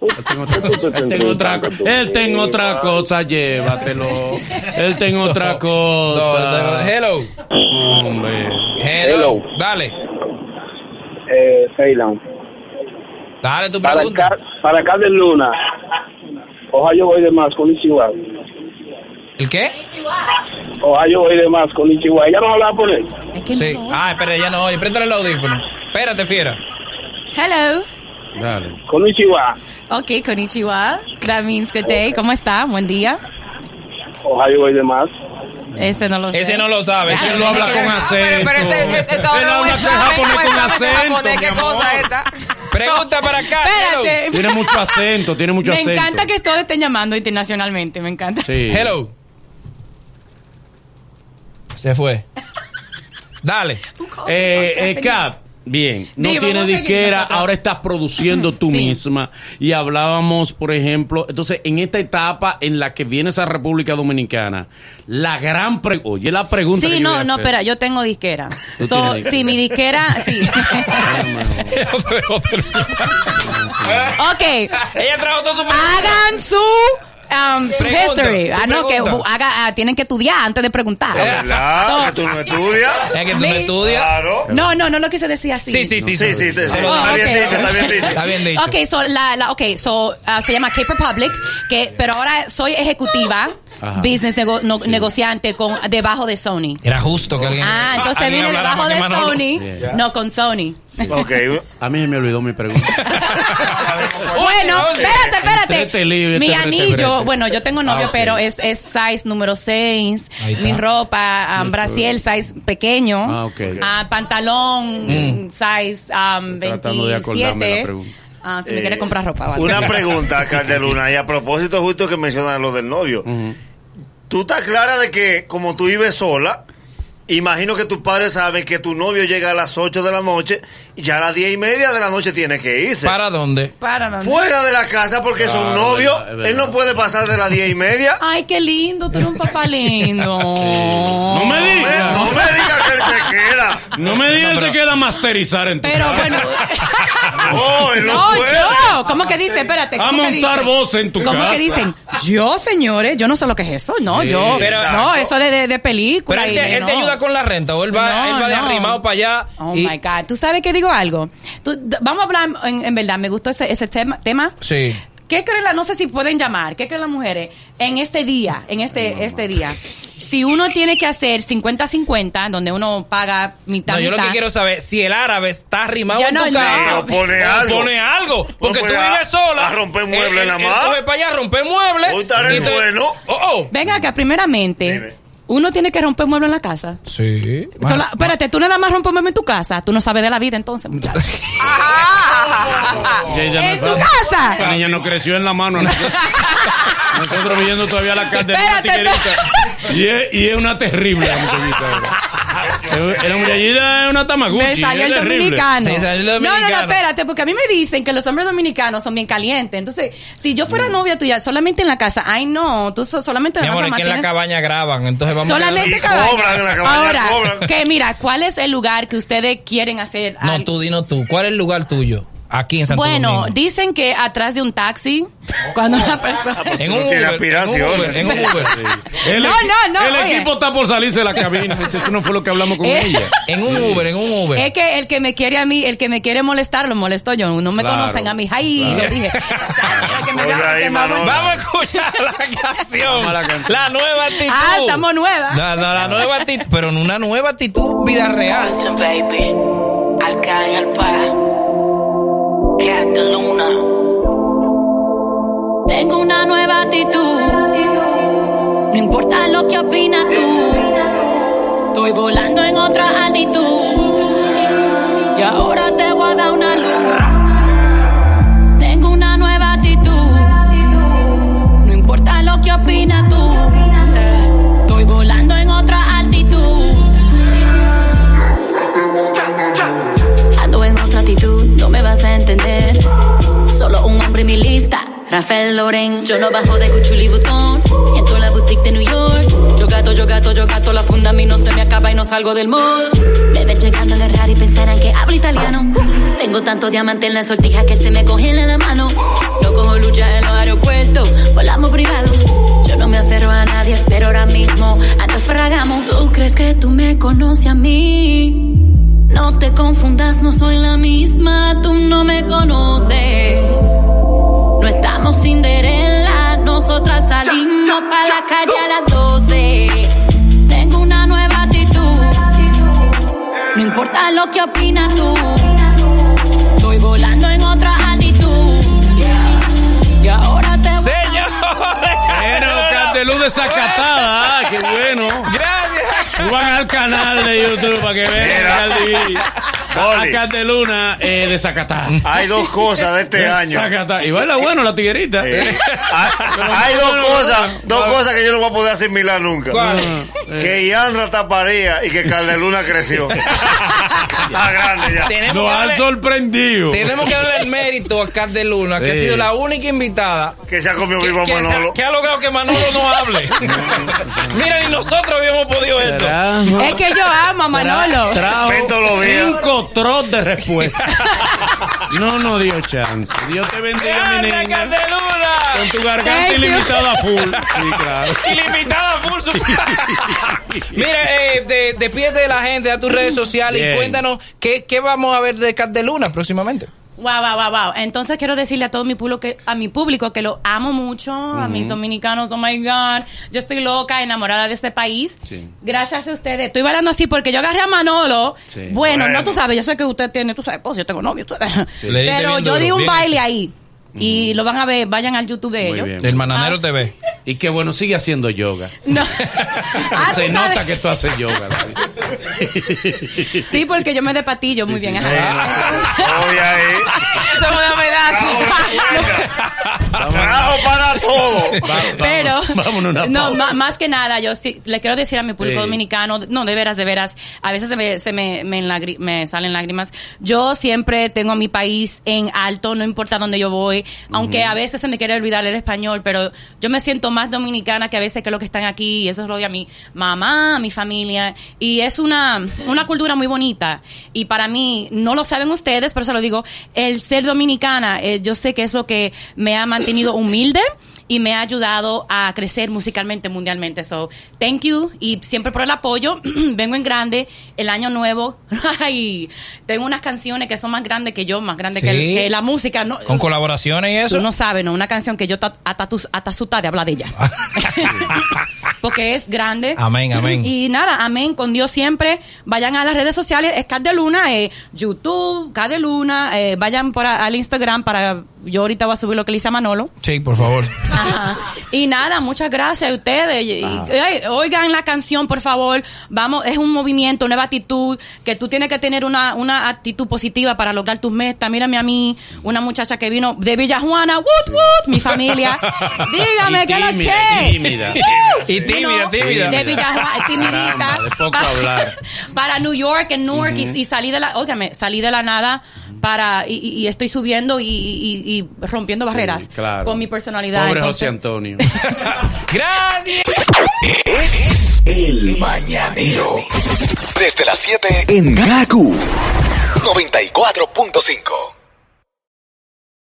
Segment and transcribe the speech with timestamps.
[0.00, 0.42] Él tengo
[1.30, 2.00] otra cosa.
[2.00, 4.04] Él tengo otra, cosa, llévatelo.
[4.76, 6.90] Él tengo otra No, cosa.
[6.96, 7.22] hello.
[8.04, 8.48] Hombre.
[8.82, 9.14] Hello.
[9.16, 9.42] Hello.
[9.58, 9.92] Dale.
[11.34, 12.20] Eh, Ceylan.
[13.42, 14.26] Dale tu Para pregunta.
[14.26, 15.50] acá, para acá de Luna.
[16.72, 18.10] Ohio voy de más con Ichiwa.
[19.38, 19.70] ¿El qué?
[20.82, 22.30] Ohio voy de más con Ichiwa.
[22.30, 23.06] ¿Ya no hablaba por él?
[23.34, 23.74] Es que Sí.
[23.78, 23.88] no.
[23.90, 24.78] Ah, espera, ya no oye.
[24.78, 25.58] Préndale el audífono.
[25.86, 26.54] Espérate, fiera.
[27.34, 27.82] Hello.
[28.40, 28.76] Dale.
[28.90, 29.56] Con Ichiwa.
[29.90, 31.00] Ok, konnichiwa.
[31.26, 32.12] That means good day.
[32.12, 32.64] ¿Cómo está?
[32.66, 33.18] Buen día.
[34.24, 35.08] Ohio voy de más.
[35.76, 36.40] Ese no lo sé.
[36.40, 37.12] Ese no lo sabe.
[37.12, 38.26] Ya, Él lo habla con acento.
[38.30, 41.60] pero, pero este, este, Él no habla es con sabe, japonés con sabe acento, qué
[41.60, 42.24] cosa esta.
[42.72, 43.58] Pregunta para acá.
[43.64, 44.30] Espérate.
[44.32, 45.92] Tiene mucho acento, tiene mucho Me acento.
[46.00, 48.00] encanta que todos estén llamando internacionalmente.
[48.00, 48.42] Me encanta.
[48.42, 48.70] Sí.
[48.70, 49.10] Hello.
[51.74, 52.24] Se fue.
[53.42, 53.78] Dale.
[54.28, 58.76] Eh, eh, Kat, bien, no Digo, tiene disquera, ahora estás produciendo tú Sí.
[58.78, 59.30] misma.
[59.58, 64.68] Y hablábamos, por ejemplo, entonces en esta etapa en la que vienes a República Dominicana,
[65.06, 66.86] la gran pregunta, oye la pregunta.
[66.86, 67.44] que Sí, yo voy no, a no, hacer.
[67.44, 68.48] espera, yo tengo disquera.
[68.88, 69.30] So, disquera.
[69.30, 70.40] Sí, mi disquera, sí.
[74.32, 76.56] ok, Ella trajo todo su hagan su,
[77.30, 78.48] um, su history.
[78.50, 81.14] ¿Tú Ah, no, que haga, ah, tienen que estudiar antes de preguntar.
[81.14, 81.86] ¿Verdad?
[81.88, 82.92] So- que tú no estudias.
[83.14, 84.02] Es que tú no estudias.
[84.02, 84.46] Claro.
[84.50, 85.70] No, no, no lo quise decir así.
[85.70, 86.16] Sí, sí, sí.
[86.16, 88.06] Sí, sí, sí, Oh, está bien ok, dicho, está bien dicho.
[88.06, 88.62] Está bien dicho.
[88.64, 91.32] Ok, so, la, la, okay, so, ah, se llama Cape Republic,
[91.68, 93.48] que, pero ahora soy ejecutiva,
[93.80, 94.00] Ajá.
[94.00, 96.76] business nego- no- negociante con, debajo de Sony.
[96.82, 97.66] Era justo que alguien.
[97.66, 99.28] Ah, entonces alguien vine debajo de Manolo.
[99.28, 99.92] Sony, Yeah.
[99.94, 100.74] no con Sony.
[101.10, 101.30] Ok.
[101.80, 102.86] A mí se me olvidó mi pregunta.
[104.36, 105.82] Bueno, espérate, espérate.
[105.82, 110.30] Entrete Mi anillo, bueno, yo tengo novio, Ah, pero es, es size número 6.
[110.42, 110.64] Ahí está.
[110.64, 113.18] Mi ropa, um, brasiel size pequeño.
[113.28, 113.60] Ah, ok.
[113.82, 115.50] Ah, pantalón Mm.
[115.50, 117.82] size um, Tratando de acordarme la 27.
[117.84, 118.16] pregunta.
[118.48, 119.62] Ah, si me Eh, quiere comprar ropa, vale.
[119.62, 123.24] Una pregunta, Cardeluna, y a propósito justo que mencionas lo del novio.
[124.28, 126.65] ¿Tú estás clara de que como tú vives sola,
[127.28, 130.62] imagino que tus padres saben que tu novio llega a las 8 de la noche
[130.94, 133.06] y ya a las 10 y media de la noche tiene que irse?
[133.06, 133.72] ¿Para dónde?
[133.78, 134.22] Para, no.
[134.22, 136.18] Fuera de la casa porque son Claro, novios.
[136.20, 138.18] es verdad, es Él no puede pasar de las 10 y media.
[138.20, 140.38] Ay, qué lindo, tú eres un papá lindo.
[140.38, 142.32] No me No digas.
[142.34, 143.80] me digas que él se queda.
[143.98, 146.16] No me digas él se queda a masterizar en tu Pero casa.
[146.22, 146.36] bueno.
[147.52, 148.52] No, él no, No, puede.
[148.52, 149.04] yo.
[149.06, 149.60] ¿Cómo que dice?
[149.60, 149.96] Espérate.
[150.00, 150.64] A ¿cómo que montar dice?
[150.64, 151.52] voz en tu ¿Cómo casa.
[151.52, 151.94] que dicen?
[152.24, 153.94] Yo, señores, yo no sé lo que es eso.
[154.00, 154.56] No, Sí, yo.
[154.58, 156.44] pero- no, eso de, de, de Pero película.
[156.46, 156.98] él te, él te no.
[157.18, 158.66] Con la renta o él va, No, él va de no.
[158.66, 159.48] arrimado para allá.
[159.58, 160.26] Oh y- my God.
[160.26, 161.28] ¿Tú sabes que digo algo?
[161.62, 163.18] Tú- vamos a hablar en, en verdad.
[163.18, 164.18] Me gustó ese, ese tema.
[164.20, 164.54] tema.
[164.60, 164.96] Sí.
[165.28, 167.50] ¿Qué creen las, no sé si pueden llamar, qué creen las mujeres
[167.80, 169.72] en este día, en este, este día?
[169.72, 174.50] Si uno tiene que hacer 50-50, donde uno paga mitad, No, yo lo que quiero
[174.50, 176.58] saber si el árabe está arrimado Ya en no, tu no.
[176.60, 176.78] casa.
[176.84, 177.76] Pero pone o algo.
[177.78, 178.46] Pone algo.
[178.58, 179.68] Porque tú vives sola.
[179.68, 180.84] a romper muebles él más.
[180.86, 182.10] coge para allá a romper muebles.
[182.12, 182.24] Hoy
[182.56, 183.12] y te- bueno.
[183.26, 183.68] Oh, oh.
[183.72, 185.25] Venga acá, primeramente, Dime.
[185.48, 186.96] Uno tiene que romper muebles en la casa.
[187.04, 187.68] Sí.
[187.80, 189.82] Sola- espérate, tú nada más rompes muebles en tu casa.
[189.82, 191.20] Tú no sabes de la vida entonces, muchacho.
[193.34, 194.56] Que ella no ¿En tu casa?
[194.58, 195.82] La niña no creció en la mano.
[195.82, 196.12] Nosotros,
[197.18, 199.36] nosotros viendo todavía la carne de una tiguerita.
[199.94, 202.35] Y es, y es una terrible la.
[202.92, 204.64] Era muchachita, es una tamaguchi.
[204.64, 205.86] Me salió el dominicano.
[205.90, 206.82] Sí, salió el No, no, no, dominicano.
[206.92, 209.78] espérate, porque a mí me dicen que los hombres dominicanos son bien calientes.
[209.78, 213.58] Entonces, si yo fuera novia tuya solamente en la casa, ay no, tú so- solamente
[213.58, 215.06] en Mi la amor, casa es que en la cabaña graban.
[215.06, 216.30] Entonces vamos a Solamente cabaña.
[216.30, 217.68] cobran en la cabaña, Ahora, cobran.
[217.68, 220.36] que mira, ¿cuál es el lugar que ustedes quieren hacer?
[220.42, 221.24] No, al- tú, dinos tú.
[221.28, 222.26] ¿Cuál es el lugar tuyo?
[222.48, 223.54] Aquí en Santo Bueno, Domingo.
[223.54, 225.26] dicen que atrás de un taxi,
[225.74, 226.62] cuando una persona...
[226.78, 227.14] En un Uber.
[227.42, 228.00] En un.
[228.00, 228.16] Uber.
[228.16, 228.66] En un Uber.
[229.26, 230.36] El, No, no, no, El oye.
[230.36, 231.76] equipo está por salirse de la cabina.
[231.86, 233.02] Eso no fue lo que hablamos con Eh.
[233.06, 233.20] ella.
[233.46, 234.06] En un Uber.
[234.06, 234.58] En un Uber.
[234.60, 237.32] Es que el que me quiere a mí, el que me quiere molestar, lo molesto
[237.34, 237.48] yo.
[237.60, 238.48] No me Claro, conocen a mí.
[238.50, 238.96] Ay, claro.
[238.98, 239.30] le dije.
[239.30, 241.16] "Chacho, el que me Oye, llama, ahí, que me Manolo.
[241.22, 243.32] hago- Vamos a escuchar la canción.
[243.68, 244.52] La nueva actitud.
[244.54, 245.56] Ah, estamos nuevas.
[245.56, 248.64] La, la- la nueva actitud, pero en una nueva actitud vida real.
[248.64, 249.54] Austin, baby.
[250.24, 251.12] Alcan al pa.
[252.78, 253.95] Cat de Luna.
[255.88, 257.40] Tengo una nueva actitud.
[258.92, 260.72] No importa lo que opinas tú.
[261.88, 263.80] Estoy volando en otra altitud.
[265.38, 267.16] Y ahora te voy a dar una luz.
[268.78, 270.12] Tengo una nueva actitud.
[271.86, 273.36] No importa lo que opinas tú.
[274.80, 276.94] Estoy volando en otra altitud.
[280.62, 282.98] Ando en otra actitud, no me vas a entender.
[283.68, 286.26] Solo un hombre en mi lista, Rafael Lorenz.
[286.28, 287.82] Yo no bajo de Gucci Louis Vuitton,
[288.14, 289.76] y en toda la boutique de New York.
[289.78, 292.14] Yo gato, yo gato, yo gato, la funda a mí no se me acaba y
[292.14, 293.10] no salgo del mall.
[293.52, 295.92] Me ven llegando en el raro y pensarán que hablo italiano.
[296.38, 299.08] Tengo tanto diamante en la sortija que se me en la mano.
[299.62, 302.32] No cojo lucha en los aeropuertos, volamos privado.
[302.86, 306.06] Yo no me aferro a nadie, pero ahora mismo ando fragamos.
[306.06, 308.74] ¿Tú crees que tú me conoces a mí?
[309.28, 314.05] No te confundas, no soy la misma, tú no me conoces.
[314.86, 319.88] No estamos Cinderella, nosotras salimos para la calle a las 12.
[320.68, 322.22] Tengo una nueva actitud,
[323.74, 325.34] no importa lo que opinas tú.
[326.76, 328.80] Estoy volando en otra altitud.
[330.22, 331.52] Y ahora te voy a- Señores.
[332.38, 334.60] Bueno, Cantelú desacatada.
[334.60, 335.26] Ah, qué bueno.
[335.52, 336.14] Gracias.
[336.36, 338.88] Suban al canal de YouTube para que vean
[339.96, 340.10] Mira.
[340.10, 340.18] al TV.
[340.18, 340.32] A Oli.
[340.32, 342.08] Canteluna eh, desacatada.
[342.24, 343.70] Hay dos cosas de este año.
[343.80, 344.24] Desacatada.
[344.24, 345.44] Y baila bueno la tiguerita.
[345.56, 345.76] Eh,
[346.12, 346.30] hay,
[346.68, 349.70] hay dos cosas, dos cosas que yo no voy a poder asimilar nunca.
[349.70, 350.00] ¿Cuál?
[350.60, 353.28] Que Yandra taparía y que Cardeluna creció.
[353.30, 355.26] Está grande ya.
[355.26, 356.90] Tenemos Nos han darle, sorprendido.
[356.90, 360.54] tenemos que darle el mérito a Cat de Luna, que ha sido la única invitada
[360.68, 361.94] Que se ha comido que, vivo a que, Manolo.
[361.94, 363.48] que ha logrado que Manolo no hable.
[364.56, 365.98] Mira, ni nosotros habíamos podido.
[366.18, 368.30] Trajo- Es que yo amo a Manolo.
[368.32, 368.86] Trajo Ven
[369.92, 371.04] trots de respuesta.
[372.12, 373.34] No, no dio chance.
[373.52, 374.62] Dios te bendiga, mi ¡Grande, niña.
[374.62, 375.90] Con Candeluna!
[375.90, 376.64] tu garganta Thank you.
[376.64, 377.50] ilimitada full.
[377.50, 378.32] Sí, claro.
[378.52, 379.52] Ilimitada full su-
[380.96, 381.08] Mira,
[381.54, 383.92] eh, de- despídete de la gente, a tus redes sociales Bien.
[383.94, 386.86] y cuéntanos qué, qué vamos a ver de Cat de Luna próximamente.
[387.16, 387.92] Wow, wow, wow, wow.
[387.96, 391.32] Entonces quiero decirle a todo mi público que, a mi público que lo amo mucho,
[391.32, 393.24] a mis dominicanos, oh my God.
[393.50, 395.38] Yo estoy loca, enamorada de este país.
[395.44, 395.68] Sí.
[395.82, 396.66] Gracias a ustedes.
[396.66, 398.54] Estoy bailando así porque yo agarré a Manolo.
[398.66, 398.88] Sí.
[398.92, 399.28] Bueno, Bueno.
[399.38, 401.46] no tú sabes, yo sé que usted tiene, tú sabes, pues yo tengo novio.
[402.02, 403.72] Pero yo di un bien baile ahí.
[404.18, 406.06] Y lo van a ver, vayan al YouTube de Muy ellos.
[406.06, 406.22] bien.
[406.22, 406.80] Del Mananero Ah.
[406.82, 407.14] TV.
[407.46, 408.90] Y qué bueno, sigue haciendo yoga.
[409.06, 409.22] No.
[410.10, 410.86] Ah, Se nota sabes.
[410.86, 411.68] que tú haces yoga.
[412.38, 413.62] sí.
[413.70, 415.22] Sí, porque yo me de patillo, muy Sí, bien.
[415.22, 415.28] sí.
[415.28, 416.48] ajá.
[416.50, 416.82] Oye, ahí.
[417.56, 418.32] Eso una humedad.
[420.32, 421.62] Carajo para todo.
[422.18, 425.80] Pero, vámonos una no, más que nada, yo sí, le quiero decir a mi público
[425.80, 425.86] Sí.
[425.86, 429.46] dominicano, no, de veras, de veras, a veces se me, se me, me, enlagri- me
[429.46, 430.12] salen lágrimas.
[430.40, 434.74] Yo siempre tengo a mi país en alto, no importa dónde yo voy, aunque a
[434.74, 438.20] veces se me quiere olvidar el español, pero yo me siento más dominicana que a
[438.20, 440.90] veces que los que están aquí, y eso es lo de a mi mamá, mi
[440.90, 444.00] familia, y es una, una cultura muy bonita.
[444.32, 448.40] Y para mí, no lo saben ustedes, pero se lo digo, el ser dominicana, eh,
[448.40, 450.80] yo sé que es lo que me ha mantenido humilde
[451.28, 454.04] y me ha ayudado a crecer musicalmente mundialmente.
[454.04, 456.40] So, thank you y siempre por el apoyo.
[456.74, 458.56] Vengo en grande el año nuevo.
[459.00, 459.48] Ay,
[459.86, 462.34] tengo unas canciones que son más grandes que yo, más grandes que, el- Sí.
[462.34, 463.04] que la música.
[463.04, 464.36] No, Con colaboraciones y eso.
[464.36, 464.92] Tú no sabes, ¿no?
[464.92, 467.26] Una canción que yo ta- hasta, hasta suta de hablar de ella.
[469.00, 469.94] Porque es grande.
[469.98, 470.64] Amén, amén.
[470.64, 472.40] Y nada, amén, con Dios siempre.
[472.64, 476.58] Vayan a las redes sociales, es Cat de Luna, eh, YouTube, Cat de Luna.
[476.58, 478.42] eh, vayan por a- al Instagram para.
[478.66, 480.10] Yo ahorita voy a subir lo que le hice a Manolo.
[480.20, 480.84] Sí, por favor.
[481.10, 481.58] Ajá.
[481.92, 483.64] Y nada, muchas gracias a ustedes.
[483.64, 486.02] Y- y- ay, oigan la canción, por favor.
[486.28, 490.76] Vamos, es un movimiento, nueva actitud, que tú tienes que tener una, una actitud positiva
[490.76, 491.70] para lograr tus metas.
[491.70, 495.78] Mírame a mí, una muchacha que vino de Villajuana, woot, woot, mi familia.
[496.32, 497.32] Dígame, ¿qué es lo que?
[497.68, 498.14] y tímida.
[498.66, 499.70] Y tímida, tímida.
[499.70, 500.70] De Villajuana, timidita.
[500.96, 502.16] Caramba, de poco hablar.
[502.54, 505.82] para New York, en Newark, y, y salí de la, óigame, salí de la nada
[506.20, 507.84] para, y, y- y estoy subiendo y,
[508.58, 510.04] y- rompiendo barreras claro.
[510.04, 510.86] con mi personalidad.
[510.88, 511.76] Pobre Entonces- José Antonio.
[512.72, 513.44] Gracias.
[514.24, 516.56] Es el mañanero.
[517.38, 519.14] Desde las 7 en Gaku
[520.04, 521.75] 94.5.